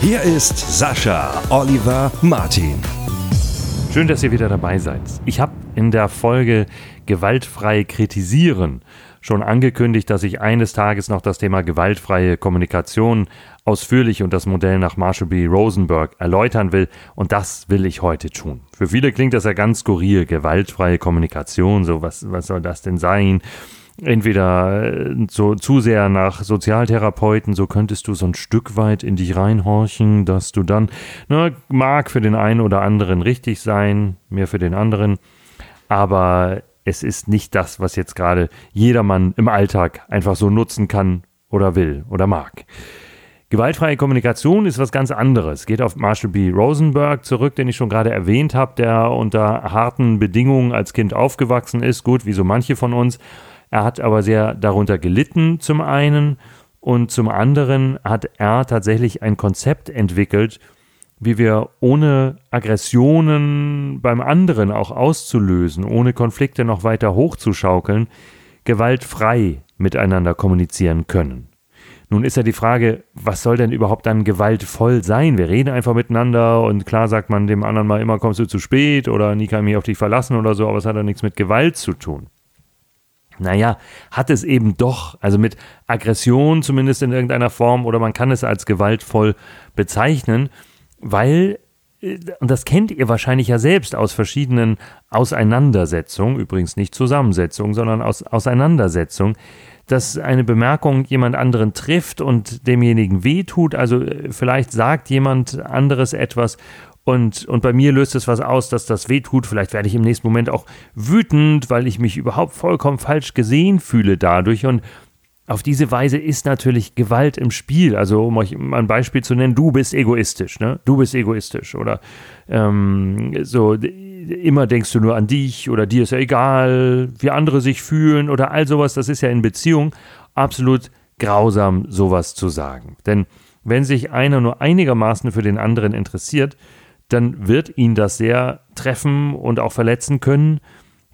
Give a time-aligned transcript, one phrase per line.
[0.00, 2.78] Hier ist Sascha Oliver Martin.
[3.92, 5.00] Schön, dass ihr wieder dabei seid.
[5.24, 6.66] Ich habe in der Folge
[7.06, 8.82] Gewaltfrei kritisieren
[9.26, 13.26] schon angekündigt, dass ich eines Tages noch das Thema gewaltfreie Kommunikation
[13.64, 15.46] ausführlich und das Modell nach Marshall B.
[15.46, 16.88] Rosenberg erläutern will.
[17.16, 18.60] Und das will ich heute tun.
[18.76, 20.26] Für viele klingt das ja ganz skurril.
[20.26, 23.42] Gewaltfreie Kommunikation, so was, was soll das denn sein?
[24.02, 29.16] Entweder äh, so zu sehr nach Sozialtherapeuten, so könntest du so ein Stück weit in
[29.16, 30.90] dich reinhorchen, dass du dann,
[31.28, 35.18] ne, mag für den einen oder anderen richtig sein, mehr für den anderen,
[35.88, 41.24] aber es ist nicht das, was jetzt gerade jedermann im Alltag einfach so nutzen kann
[41.50, 42.64] oder will oder mag.
[43.48, 45.66] Gewaltfreie Kommunikation ist was ganz anderes.
[45.66, 46.50] Geht auf Marshall B.
[46.50, 51.80] Rosenberg zurück, den ich schon gerade erwähnt habe, der unter harten Bedingungen als Kind aufgewachsen
[51.80, 52.02] ist.
[52.02, 53.20] Gut, wie so manche von uns.
[53.70, 56.38] Er hat aber sehr darunter gelitten zum einen
[56.80, 60.60] und zum anderen hat er tatsächlich ein Konzept entwickelt,
[61.18, 68.08] wie wir ohne Aggressionen beim anderen auch auszulösen, ohne Konflikte noch weiter hochzuschaukeln,
[68.64, 71.48] gewaltfrei miteinander kommunizieren können.
[72.08, 75.38] Nun ist ja die Frage, was soll denn überhaupt dann gewaltvoll sein?
[75.38, 78.60] Wir reden einfach miteinander und klar sagt man dem anderen mal immer, kommst du zu
[78.60, 81.02] spät oder nie kann ich mich auf dich verlassen oder so, aber es hat ja
[81.02, 82.28] nichts mit Gewalt zu tun.
[83.38, 83.78] Naja,
[84.10, 85.56] hat es eben doch, also mit
[85.86, 89.34] Aggression zumindest in irgendeiner Form oder man kann es als gewaltvoll
[89.74, 90.48] bezeichnen,
[91.00, 91.58] weil,
[92.00, 94.78] äh, und das kennt ihr wahrscheinlich ja selbst aus verschiedenen
[95.10, 99.36] Auseinandersetzungen, übrigens nicht Zusammensetzungen, sondern aus Auseinandersetzungen,
[99.86, 106.12] dass eine Bemerkung jemand anderen trifft und demjenigen wehtut, also äh, vielleicht sagt jemand anderes
[106.12, 106.56] etwas
[107.06, 109.46] und, und bei mir löst es was aus, dass das wehtut.
[109.46, 113.78] Vielleicht werde ich im nächsten Moment auch wütend, weil ich mich überhaupt vollkommen falsch gesehen
[113.78, 114.66] fühle dadurch.
[114.66, 114.82] Und
[115.46, 117.94] auf diese Weise ist natürlich Gewalt im Spiel.
[117.94, 120.80] Also, um euch mal ein Beispiel zu nennen, du bist egoistisch, ne?
[120.84, 121.76] Du bist egoistisch.
[121.76, 122.00] Oder
[122.48, 127.60] ähm, so, immer denkst du nur an dich oder dir ist ja egal, wie andere
[127.60, 128.94] sich fühlen oder all sowas.
[128.94, 129.94] Das ist ja in Beziehung
[130.34, 130.90] absolut
[131.20, 132.96] grausam, sowas zu sagen.
[133.06, 133.26] Denn
[133.62, 136.56] wenn sich einer nur einigermaßen für den anderen interessiert,
[137.08, 140.60] dann wird ihn das sehr treffen und auch verletzen können,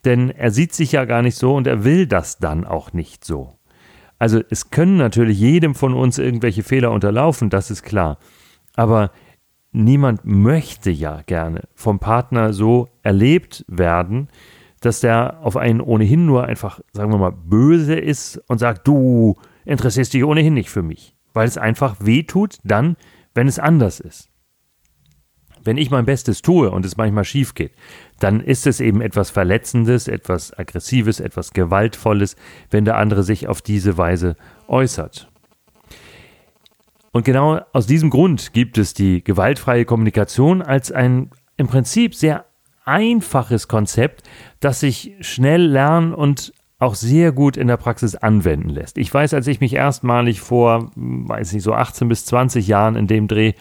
[0.05, 3.25] denn er sieht sich ja gar nicht so und er will das dann auch nicht
[3.25, 3.59] so.
[4.19, 8.19] Also es können natürlich jedem von uns irgendwelche Fehler unterlaufen, das ist klar.
[8.75, 9.11] Aber
[9.73, 14.29] niemand möchte ja gerne vom Partner so erlebt werden,
[14.81, 19.37] dass der auf einen ohnehin nur einfach, sagen wir mal, böse ist und sagt, du
[19.65, 21.17] interessierst dich ohnehin nicht für mich.
[21.33, 22.97] Weil es einfach weh tut dann,
[23.35, 24.32] wenn es anders ist.
[25.65, 27.73] Wenn ich mein Bestes tue und es manchmal schief geht,
[28.19, 32.37] dann ist es eben etwas Verletzendes, etwas Aggressives, etwas Gewaltvolles,
[32.71, 34.37] wenn der andere sich auf diese Weise
[34.69, 35.29] äußert.
[37.13, 42.47] Und genau aus diesem Grund gibt es die gewaltfreie Kommunikation als ein im Prinzip sehr
[42.85, 44.23] einfaches Konzept,
[44.61, 48.99] das sich schnell lernen und auch sehr gut in der Praxis anwenden lässt.
[48.99, 53.07] Ich weiß, als ich mich erstmalig vor, weiß nicht, so 18 bis 20 Jahren in
[53.07, 53.53] dem Dreh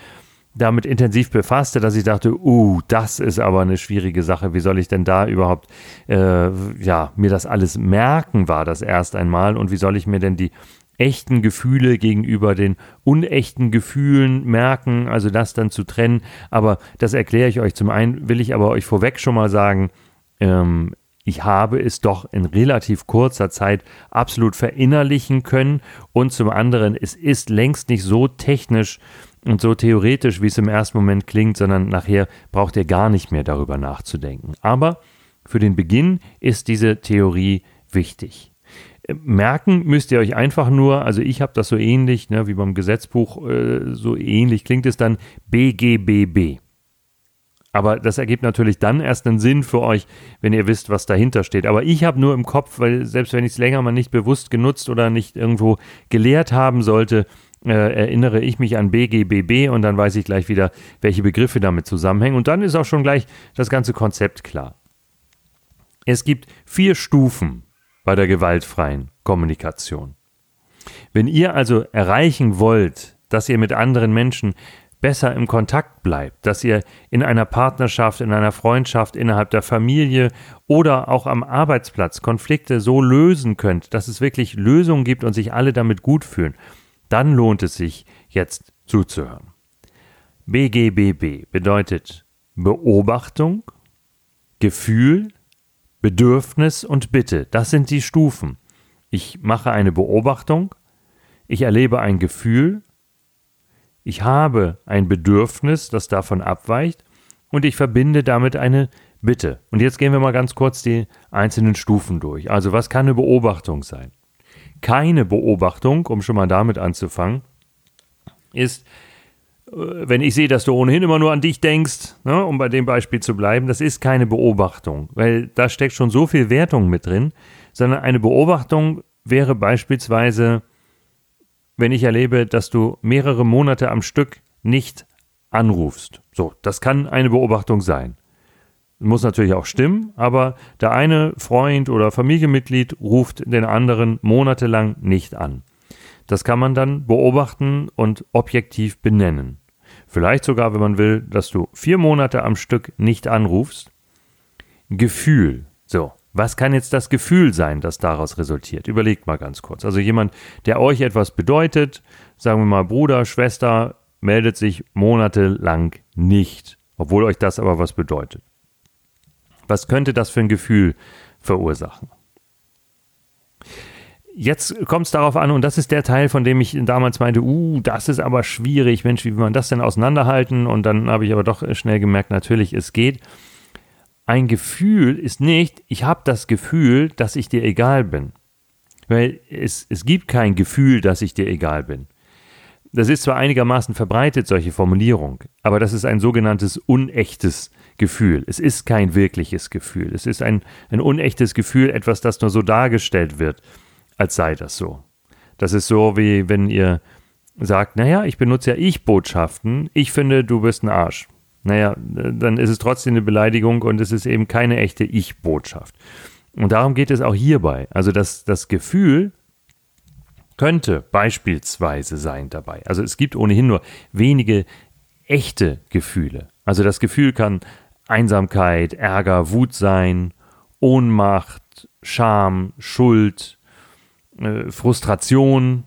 [0.54, 4.54] damit intensiv befasste, dass ich dachte, uh, das ist aber eine schwierige Sache.
[4.54, 5.68] Wie soll ich denn da überhaupt,
[6.08, 6.50] äh,
[6.82, 9.56] ja, mir das alles merken, war das erst einmal.
[9.56, 10.52] Und wie soll ich mir denn die
[10.98, 16.22] echten Gefühle gegenüber den unechten Gefühlen merken, also das dann zu trennen.
[16.52, 17.74] Aber das erkläre ich euch.
[17.74, 19.90] Zum einen will ich aber euch vorweg schon mal sagen,
[20.40, 25.82] ähm, ich habe es doch in relativ kurzer Zeit absolut verinnerlichen können.
[26.14, 29.00] Und zum anderen, es ist längst nicht so technisch,
[29.46, 33.32] und so theoretisch, wie es im ersten Moment klingt, sondern nachher braucht ihr gar nicht
[33.32, 34.53] mehr darüber nachzudenken.
[34.61, 34.99] Aber
[35.46, 38.52] für den Beginn ist diese Theorie wichtig.
[39.03, 42.53] Äh, merken müsst ihr euch einfach nur, also ich habe das so ähnlich, ne, wie
[42.53, 45.17] beim Gesetzbuch, äh, so ähnlich klingt es dann
[45.47, 46.59] BGBB.
[47.73, 50.05] Aber das ergibt natürlich dann erst einen Sinn für euch,
[50.41, 51.66] wenn ihr wisst, was dahinter steht.
[51.66, 54.52] Aber ich habe nur im Kopf, weil selbst wenn ich es länger mal nicht bewusst
[54.52, 55.78] genutzt oder nicht irgendwo
[56.09, 57.26] gelehrt haben sollte,
[57.66, 60.72] äh, erinnere ich mich an BGBB und dann weiß ich gleich wieder,
[61.02, 62.35] welche Begriffe damit zusammenhängen.
[62.35, 64.75] Und dann ist auch schon gleich das ganze Konzept klar.
[66.05, 67.63] Es gibt vier Stufen
[68.03, 70.16] bei der gewaltfreien Kommunikation.
[71.13, 74.55] Wenn ihr also erreichen wollt, dass ihr mit anderen Menschen
[74.99, 80.29] besser im Kontakt bleibt, dass ihr in einer Partnerschaft, in einer Freundschaft, innerhalb der Familie
[80.67, 85.53] oder auch am Arbeitsplatz Konflikte so lösen könnt, dass es wirklich Lösungen gibt und sich
[85.53, 86.55] alle damit gut fühlen,
[87.11, 89.47] dann lohnt es sich jetzt zuzuhören.
[90.46, 92.25] BGBB bedeutet
[92.55, 93.63] Beobachtung,
[94.59, 95.29] Gefühl,
[96.02, 97.46] Bedürfnis und Bitte.
[97.46, 98.58] Das sind die Stufen.
[99.09, 100.73] Ich mache eine Beobachtung,
[101.47, 102.81] ich erlebe ein Gefühl,
[104.03, 107.03] ich habe ein Bedürfnis, das davon abweicht,
[107.49, 108.90] und ich verbinde damit eine
[109.22, 109.59] Bitte.
[109.69, 112.49] Und jetzt gehen wir mal ganz kurz die einzelnen Stufen durch.
[112.49, 114.11] Also was kann eine Beobachtung sein?
[114.82, 117.42] Keine Beobachtung, um schon mal damit anzufangen,
[118.54, 118.86] ist,
[119.68, 122.70] äh, wenn ich sehe, dass du ohnehin immer nur an dich denkst, ne, um bei
[122.70, 126.88] dem Beispiel zu bleiben, das ist keine Beobachtung, weil da steckt schon so viel Wertung
[126.88, 127.34] mit drin,
[127.74, 130.64] sondern eine Beobachtung wäre beispielsweise,
[131.78, 135.06] wenn ich erlebe, dass du mehrere Monate am Stück nicht
[135.50, 136.22] anrufst.
[136.34, 138.18] So, das kann eine Beobachtung sein.
[139.02, 145.36] Muss natürlich auch stimmen, aber der eine Freund oder Familienmitglied ruft den anderen monatelang nicht
[145.36, 145.64] an.
[146.28, 149.58] Das kann man dann beobachten und objektiv benennen.
[150.08, 153.92] Vielleicht sogar, wenn man will, dass du vier Monate am Stück nicht anrufst.
[154.90, 155.66] Gefühl.
[155.86, 158.88] So, was kann jetzt das Gefühl sein, das daraus resultiert?
[158.88, 159.84] Überlegt mal ganz kurz.
[159.84, 160.34] Also jemand,
[160.66, 162.04] der euch etwas bedeutet,
[162.38, 168.44] sagen wir mal Bruder, Schwester, meldet sich monatelang nicht, obwohl euch das aber was bedeutet.
[169.72, 170.96] Was könnte das für ein Gefühl
[171.40, 172.09] verursachen?
[174.35, 177.41] Jetzt kommt es darauf an, und das ist der Teil, von dem ich damals meinte,
[177.41, 180.68] uh, das ist aber schwierig, Mensch, wie will man das denn auseinanderhalten?
[180.68, 183.20] Und dann habe ich aber doch schnell gemerkt, natürlich, es geht
[184.26, 188.32] ein Gefühl ist nicht, ich habe das Gefühl, dass ich dir egal bin.
[189.08, 192.08] Weil es, es gibt kein Gefühl, dass ich dir egal bin.
[192.93, 198.43] Das ist zwar einigermaßen verbreitet, solche Formulierung, aber das ist ein sogenanntes unechtes Gefühl.
[198.47, 200.14] Es ist kein wirkliches Gefühl.
[200.14, 203.61] Es ist ein, ein unechtes Gefühl, etwas, das nur so dargestellt wird,
[204.17, 205.03] als sei das so.
[205.58, 207.02] Das ist so, wie wenn ihr
[207.58, 211.28] sagt, naja, ich benutze ja Ich-Botschaften, ich finde, du bist ein Arsch
[211.64, 215.96] naja, dann ist es trotzdem eine Beleidigung und es ist eben keine echte Ich-Botschaft.
[216.53, 217.87] Und darum geht es auch hierbei.
[217.91, 219.32] Also das, das Gefühl
[220.61, 222.84] könnte beispielsweise sein dabei.
[222.85, 223.81] Also es gibt ohnehin nur
[224.11, 224.66] wenige
[225.25, 226.49] echte Gefühle.
[226.66, 227.61] Also das Gefühl kann
[228.08, 230.35] Einsamkeit, Ärger, Wut sein,
[230.79, 233.58] Ohnmacht, Scham, Schuld,
[234.37, 235.85] äh, Frustration,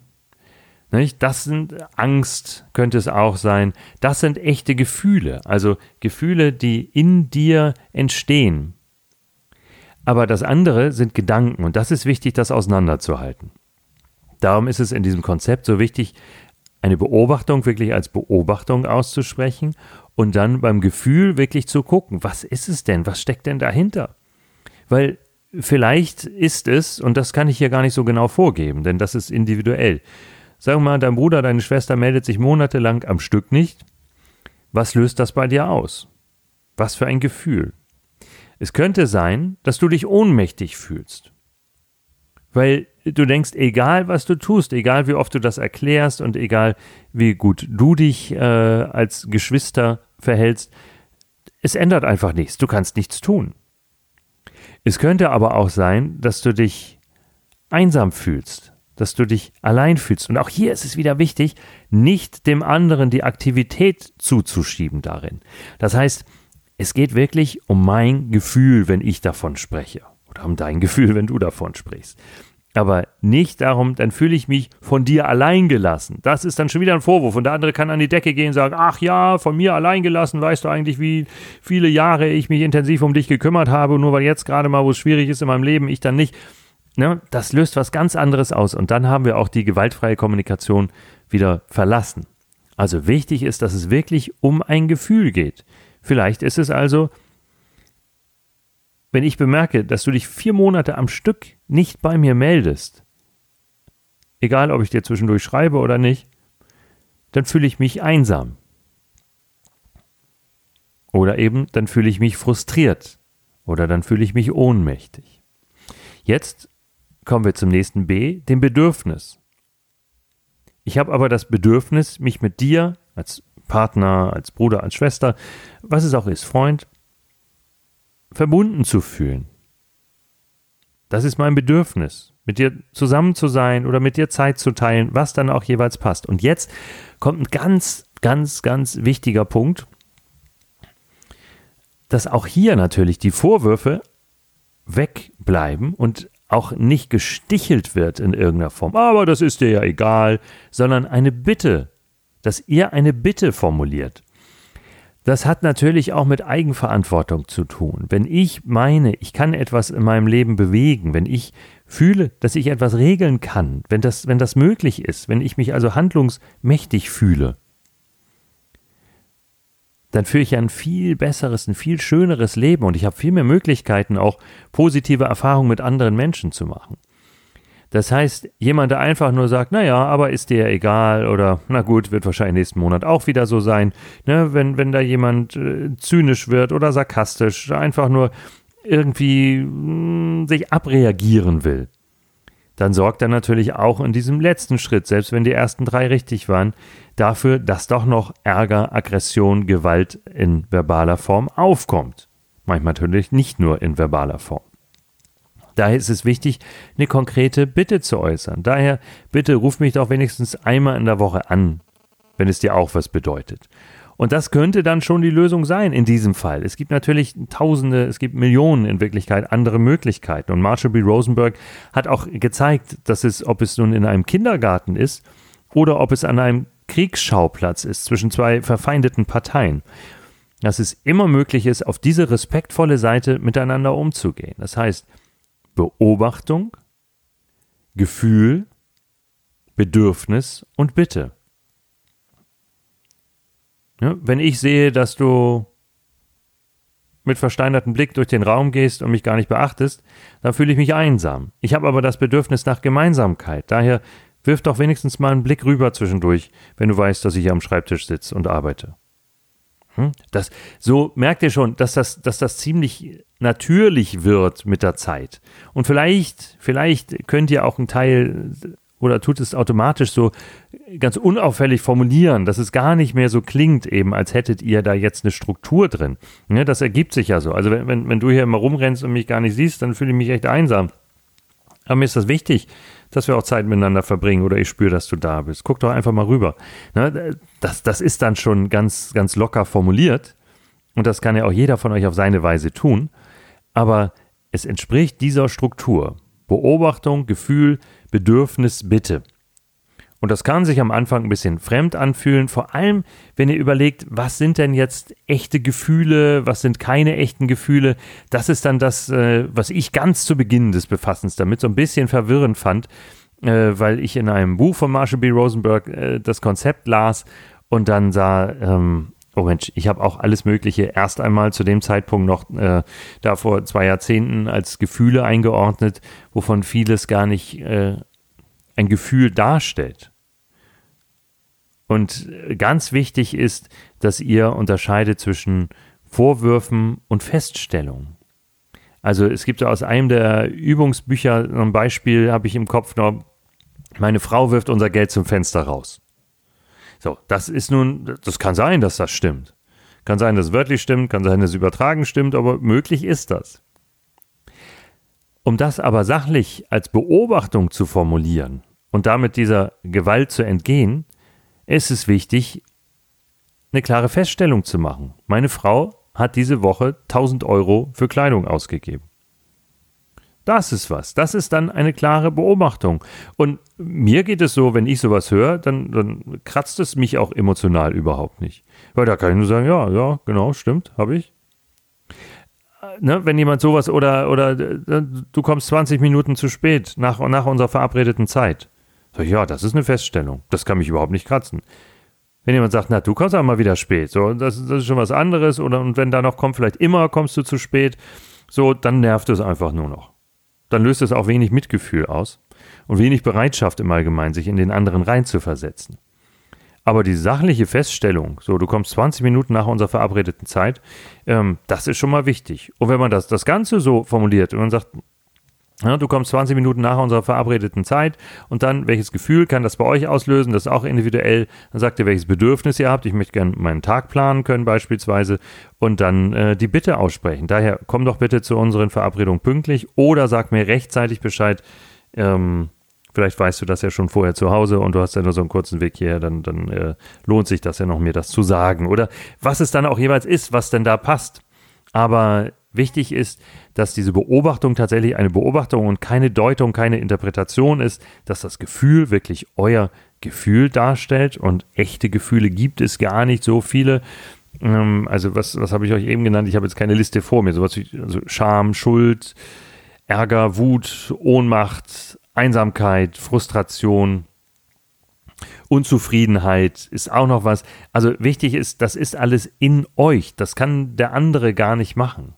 [0.90, 1.22] nicht?
[1.22, 3.74] Das sind Angst, könnte es auch sein.
[4.00, 8.74] Das sind echte Gefühle, also Gefühle, die in dir entstehen.
[10.04, 13.52] Aber das andere sind Gedanken und das ist wichtig, das auseinanderzuhalten.
[14.44, 16.12] Darum ist es in diesem Konzept so wichtig,
[16.82, 19.74] eine Beobachtung wirklich als Beobachtung auszusprechen
[20.16, 24.16] und dann beim Gefühl wirklich zu gucken, was ist es denn, was steckt denn dahinter?
[24.86, 25.16] Weil
[25.58, 29.14] vielleicht ist es, und das kann ich hier gar nicht so genau vorgeben, denn das
[29.14, 30.02] ist individuell,
[30.62, 33.86] wir mal, dein Bruder, deine Schwester meldet sich monatelang am Stück nicht.
[34.72, 36.08] Was löst das bei dir aus?
[36.76, 37.72] Was für ein Gefühl?
[38.58, 41.32] Es könnte sein, dass du dich ohnmächtig fühlst.
[42.52, 46.76] Weil du denkst, egal was du tust, egal wie oft du das erklärst und egal
[47.12, 50.72] wie gut du dich äh, als Geschwister verhältst,
[51.62, 52.58] es ändert einfach nichts.
[52.58, 53.54] Du kannst nichts tun.
[54.84, 56.98] Es könnte aber auch sein, dass du dich
[57.70, 60.28] einsam fühlst, dass du dich allein fühlst.
[60.28, 61.54] Und auch hier ist es wieder wichtig,
[61.90, 65.40] nicht dem anderen die Aktivität zuzuschieben darin.
[65.78, 66.24] Das heißt,
[66.76, 70.02] es geht wirklich um mein Gefühl, wenn ich davon spreche.
[70.28, 72.18] Oder um dein Gefühl, wenn du davon sprichst.
[72.76, 76.18] Aber nicht darum, dann fühle ich mich von dir allein gelassen.
[76.22, 77.36] Das ist dann schon wieder ein Vorwurf.
[77.36, 80.02] Und der andere kann an die Decke gehen und sagen, ach ja, von mir allein
[80.02, 81.26] gelassen, weißt du eigentlich, wie
[81.62, 84.90] viele Jahre ich mich intensiv um dich gekümmert habe, nur weil jetzt gerade mal, wo
[84.90, 86.34] es schwierig ist in meinem Leben, ich dann nicht.
[86.96, 88.74] Ne, das löst was ganz anderes aus.
[88.74, 90.90] Und dann haben wir auch die gewaltfreie Kommunikation
[91.28, 92.26] wieder verlassen.
[92.76, 95.64] Also wichtig ist, dass es wirklich um ein Gefühl geht.
[96.02, 97.10] Vielleicht ist es also,
[99.12, 103.04] wenn ich bemerke, dass du dich vier Monate am Stück nicht bei mir meldest,
[104.40, 106.28] egal ob ich dir zwischendurch schreibe oder nicht,
[107.32, 108.56] dann fühle ich mich einsam.
[111.12, 113.18] Oder eben, dann fühle ich mich frustriert.
[113.66, 115.42] Oder dann fühle ich mich ohnmächtig.
[116.22, 116.68] Jetzt
[117.24, 119.38] kommen wir zum nächsten B, dem Bedürfnis.
[120.84, 125.34] Ich habe aber das Bedürfnis, mich mit dir als Partner, als Bruder, als Schwester,
[125.82, 126.86] was es auch ist, Freund,
[128.32, 129.48] verbunden zu fühlen.
[131.14, 135.10] Das ist mein Bedürfnis, mit dir zusammen zu sein oder mit dir Zeit zu teilen,
[135.12, 136.26] was dann auch jeweils passt.
[136.26, 136.72] Und jetzt
[137.20, 139.86] kommt ein ganz, ganz, ganz wichtiger Punkt,
[142.08, 144.02] dass auch hier natürlich die Vorwürfe
[144.86, 148.96] wegbleiben und auch nicht gestichelt wird in irgendeiner Form.
[148.96, 150.40] Aber das ist dir ja egal,
[150.72, 151.92] sondern eine Bitte,
[152.42, 154.24] dass ihr eine Bitte formuliert.
[155.24, 158.04] Das hat natürlich auch mit Eigenverantwortung zu tun.
[158.10, 161.54] Wenn ich meine, ich kann etwas in meinem Leben bewegen, wenn ich
[161.86, 165.72] fühle, dass ich etwas regeln kann, wenn das, wenn das möglich ist, wenn ich mich
[165.72, 167.56] also handlungsmächtig fühle,
[170.10, 173.44] dann führe ich ein viel besseres, ein viel schöneres Leben und ich habe viel mehr
[173.44, 174.38] Möglichkeiten, auch
[174.72, 176.98] positive Erfahrungen mit anderen Menschen zu machen.
[177.94, 182.10] Das heißt, jemand, der einfach nur sagt, naja, aber ist dir egal oder na gut,
[182.10, 183.92] wird wahrscheinlich nächsten Monat auch wieder so sein,
[184.26, 188.32] ne, wenn, wenn da jemand äh, zynisch wird oder sarkastisch, einfach nur
[188.82, 191.86] irgendwie mh, hm, sich abreagieren will,
[192.74, 196.48] dann sorgt er natürlich auch in diesem letzten Schritt, selbst wenn die ersten drei richtig
[196.48, 196.74] waren,
[197.14, 202.28] dafür, dass doch noch Ärger, Aggression, Gewalt in verbaler Form aufkommt.
[202.66, 204.64] Manchmal natürlich nicht nur in verbaler Form.
[205.74, 206.58] Daher ist es wichtig,
[206.96, 208.62] eine konkrete Bitte zu äußern.
[208.62, 208.98] Daher
[209.32, 211.80] bitte ruf mich doch wenigstens einmal in der Woche an,
[212.36, 213.68] wenn es dir auch was bedeutet.
[214.16, 216.64] Und das könnte dann schon die Lösung sein in diesem Fall.
[216.64, 220.52] Es gibt natürlich Tausende, es gibt Millionen in Wirklichkeit andere Möglichkeiten.
[220.52, 221.00] Und Marshall B.
[221.00, 221.58] Rosenberg
[221.92, 225.24] hat auch gezeigt, dass es, ob es nun in einem Kindergarten ist
[225.74, 229.82] oder ob es an einem Kriegsschauplatz ist zwischen zwei verfeindeten Parteien,
[230.60, 234.54] dass es immer möglich ist, auf diese respektvolle Seite miteinander umzugehen.
[234.58, 235.06] Das heißt,
[235.74, 236.76] Beobachtung,
[237.94, 238.66] Gefühl,
[239.76, 241.32] Bedürfnis und Bitte.
[244.00, 245.66] Ja, wenn ich sehe, dass du
[247.24, 250.02] mit versteinertem Blick durch den Raum gehst und mich gar nicht beachtest,
[250.42, 251.52] dann fühle ich mich einsam.
[251.60, 253.70] Ich habe aber das Bedürfnis nach Gemeinsamkeit.
[253.70, 254.02] Daher
[254.42, 257.62] wirf doch wenigstens mal einen Blick rüber zwischendurch, wenn du weißt, dass ich hier am
[257.62, 258.96] Schreibtisch sitze und arbeite.
[259.94, 260.12] Hm?
[260.30, 265.40] Das, so merkt ihr schon, dass das, dass das ziemlich natürlich wird mit der Zeit.
[265.72, 268.52] Und vielleicht, vielleicht könnt ihr auch einen Teil
[269.04, 270.32] oder tut es automatisch so
[270.98, 274.94] ganz unauffällig formulieren, dass es gar nicht mehr so klingt, eben als hättet ihr da
[274.94, 276.16] jetzt eine Struktur drin.
[276.48, 277.52] Ja, das ergibt sich ja so.
[277.52, 280.10] Also wenn, wenn, wenn du hier immer rumrennst und mich gar nicht siehst, dann fühle
[280.10, 280.88] ich mich echt einsam.
[281.84, 282.66] Aber mir ist das wichtig,
[283.16, 285.64] dass wir auch Zeit miteinander verbringen oder ich spüre, dass du da bist.
[285.64, 286.56] Guck doch einfach mal rüber.
[286.94, 290.36] Ne, das, das ist dann schon ganz, ganz locker formuliert
[290.94, 293.10] und das kann ja auch jeder von euch auf seine Weise tun.
[293.72, 294.12] Aber
[294.50, 296.16] es entspricht dieser Struktur.
[296.46, 297.78] Beobachtung, Gefühl,
[298.10, 299.22] Bedürfnis, Bitte.
[300.24, 303.04] Und das kann sich am Anfang ein bisschen fremd anfühlen, vor allem
[303.36, 307.96] wenn ihr überlegt, was sind denn jetzt echte Gefühle, was sind keine echten Gefühle.
[308.30, 311.74] Das ist dann das, äh, was ich ganz zu Beginn des Befassens damit so ein
[311.74, 312.88] bisschen verwirrend fand,
[313.42, 315.28] äh, weil ich in einem Buch von Marshall B.
[315.28, 317.26] Rosenberg äh, das Konzept las
[317.68, 321.82] und dann sah, ähm, oh Mensch, ich habe auch alles Mögliche erst einmal zu dem
[321.82, 322.82] Zeitpunkt noch äh,
[323.20, 326.00] da vor zwei Jahrzehnten als Gefühle eingeordnet,
[326.32, 327.98] wovon vieles gar nicht äh,
[328.74, 330.13] ein Gefühl darstellt.
[331.86, 333.68] Und ganz wichtig ist,
[334.00, 335.68] dass ihr unterscheidet zwischen
[336.04, 338.16] Vorwürfen und Feststellungen.
[339.02, 343.22] Also es gibt aus einem der Übungsbücher ein Beispiel, habe ich im Kopf noch,
[343.98, 346.00] meine Frau wirft unser Geld zum Fenster raus.
[346.98, 349.54] So, das ist nun, das kann sein, dass das stimmt.
[350.06, 353.30] Kann sein, dass es wörtlich stimmt, kann sein, dass es übertragen stimmt, aber möglich ist
[353.30, 353.62] das.
[355.42, 361.04] Um das aber sachlich als Beobachtung zu formulieren und damit dieser Gewalt zu entgehen,
[361.66, 362.62] ist es wichtig,
[363.72, 365.14] eine klare Feststellung zu machen.
[365.26, 369.04] Meine Frau hat diese Woche 1000 Euro für Kleidung ausgegeben.
[370.44, 371.14] Das ist was.
[371.14, 373.02] Das ist dann eine klare Beobachtung.
[373.36, 377.32] Und mir geht es so, wenn ich sowas höre, dann, dann kratzt es mich auch
[377.32, 378.64] emotional überhaupt nicht.
[378.94, 381.32] Weil da kann ich nur sagen, ja, ja, genau, stimmt, habe ich.
[383.00, 385.02] Ne, wenn jemand sowas oder, oder äh,
[385.32, 388.68] du kommst 20 Minuten zu spät nach, nach unserer verabredeten Zeit.
[389.16, 390.42] Sag ich, ja, das ist eine Feststellung.
[390.50, 391.62] Das kann mich überhaupt nicht kratzen.
[392.44, 394.98] Wenn jemand sagt, na, du kommst auch mal wieder spät, so, das, das ist schon
[394.98, 397.96] was anderes, oder und wenn da noch kommt, vielleicht immer kommst du zu spät,
[398.50, 400.12] so, dann nervt es einfach nur noch.
[400.68, 402.40] Dann löst es auch wenig Mitgefühl aus
[402.86, 405.96] und wenig Bereitschaft im Allgemeinen, sich in den anderen reinzuversetzen.
[406.84, 410.82] Aber die sachliche Feststellung, so du kommst 20 Minuten nach unserer verabredeten Zeit,
[411.26, 412.72] ähm, das ist schon mal wichtig.
[412.78, 414.88] Und wenn man das, das Ganze so formuliert und man sagt,
[415.82, 418.16] Ja, du kommst 20 Minuten nach unserer verabredeten Zeit
[418.48, 420.52] und dann, welches Gefühl kann das bei euch auslösen?
[420.52, 421.48] Das ist auch individuell.
[421.72, 423.06] Dann sagt ihr, welches Bedürfnis ihr habt.
[423.06, 425.40] Ich möchte gerne meinen Tag planen können beispielsweise
[425.80, 427.48] und dann äh, die Bitte aussprechen.
[427.48, 431.60] Daher komm doch bitte zu unseren Verabredungen pünktlich oder sag mir rechtzeitig Bescheid.
[432.16, 432.68] Ähm,
[433.12, 435.40] vielleicht weißt du das ja schon vorher zu Hause und du hast ja nur so
[435.40, 436.94] einen kurzen Weg hierher, dann, dann äh,
[437.26, 438.86] lohnt sich das ja noch, mir das zu sagen.
[438.86, 439.08] Oder
[439.40, 441.40] was es dann auch jeweils ist, was denn da passt.
[441.92, 443.40] Aber Wichtig ist,
[443.74, 449.10] dass diese Beobachtung tatsächlich eine Beobachtung und keine Deutung, keine Interpretation ist, dass das Gefühl
[449.10, 449.90] wirklich euer
[450.20, 454.02] Gefühl darstellt und echte Gefühle gibt es gar nicht so viele.
[454.60, 456.48] Ähm, also was, was habe ich euch eben genannt?
[456.48, 457.52] Ich habe jetzt keine Liste vor mir.
[457.52, 459.36] Sowas wie also Scham, Schuld,
[460.08, 464.24] Ärger, Wut, Ohnmacht, Einsamkeit, Frustration,
[465.68, 467.62] Unzufriedenheit ist auch noch was.
[467.92, 470.34] Also wichtig ist, das ist alles in euch.
[470.34, 472.34] Das kann der andere gar nicht machen.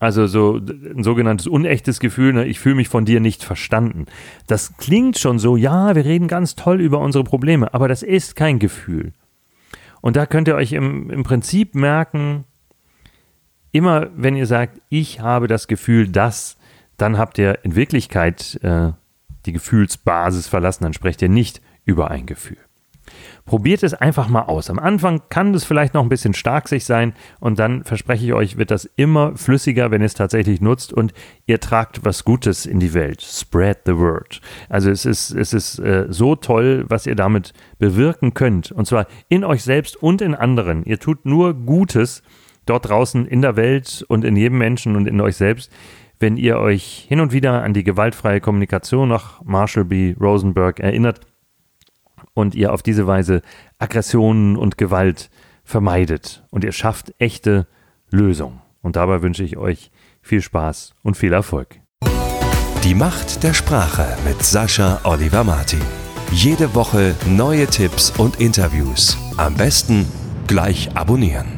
[0.00, 2.44] Also so ein sogenanntes unechtes Gefühl, ne?
[2.44, 4.06] ich fühle mich von dir nicht verstanden.
[4.46, 8.36] Das klingt schon so, ja, wir reden ganz toll über unsere Probleme, aber das ist
[8.36, 9.12] kein Gefühl.
[10.00, 12.44] Und da könnt ihr euch im, im Prinzip merken,
[13.72, 16.56] immer wenn ihr sagt, ich habe das Gefühl, dass,
[16.96, 18.92] dann habt ihr in Wirklichkeit äh,
[19.46, 22.67] die Gefühlsbasis verlassen, dann sprecht ihr nicht über ein Gefühl.
[23.44, 24.70] Probiert es einfach mal aus.
[24.70, 28.32] Am Anfang kann das vielleicht noch ein bisschen stark sich sein und dann verspreche ich
[28.32, 31.12] euch, wird das immer flüssiger, wenn ihr es tatsächlich nutzt und
[31.46, 33.22] ihr tragt was Gutes in die Welt.
[33.22, 34.40] Spread the word.
[34.68, 38.72] Also es ist, es ist äh, so toll, was ihr damit bewirken könnt.
[38.72, 40.84] Und zwar in euch selbst und in anderen.
[40.84, 42.22] Ihr tut nur Gutes
[42.66, 45.70] dort draußen in der Welt und in jedem Menschen und in euch selbst
[46.20, 50.14] wenn ihr euch hin und wieder an die gewaltfreie Kommunikation nach Marshall B.
[50.20, 51.20] Rosenberg erinnert
[52.38, 53.42] und ihr auf diese Weise
[53.78, 55.28] Aggressionen und Gewalt
[55.64, 57.66] vermeidet und ihr schafft echte
[58.10, 58.60] Lösungen.
[58.80, 59.90] Und dabei wünsche ich euch
[60.22, 61.80] viel Spaß und viel Erfolg.
[62.84, 65.82] Die Macht der Sprache mit Sascha Oliver Martin.
[66.30, 69.18] Jede Woche neue Tipps und Interviews.
[69.36, 70.06] Am besten
[70.46, 71.57] gleich abonnieren.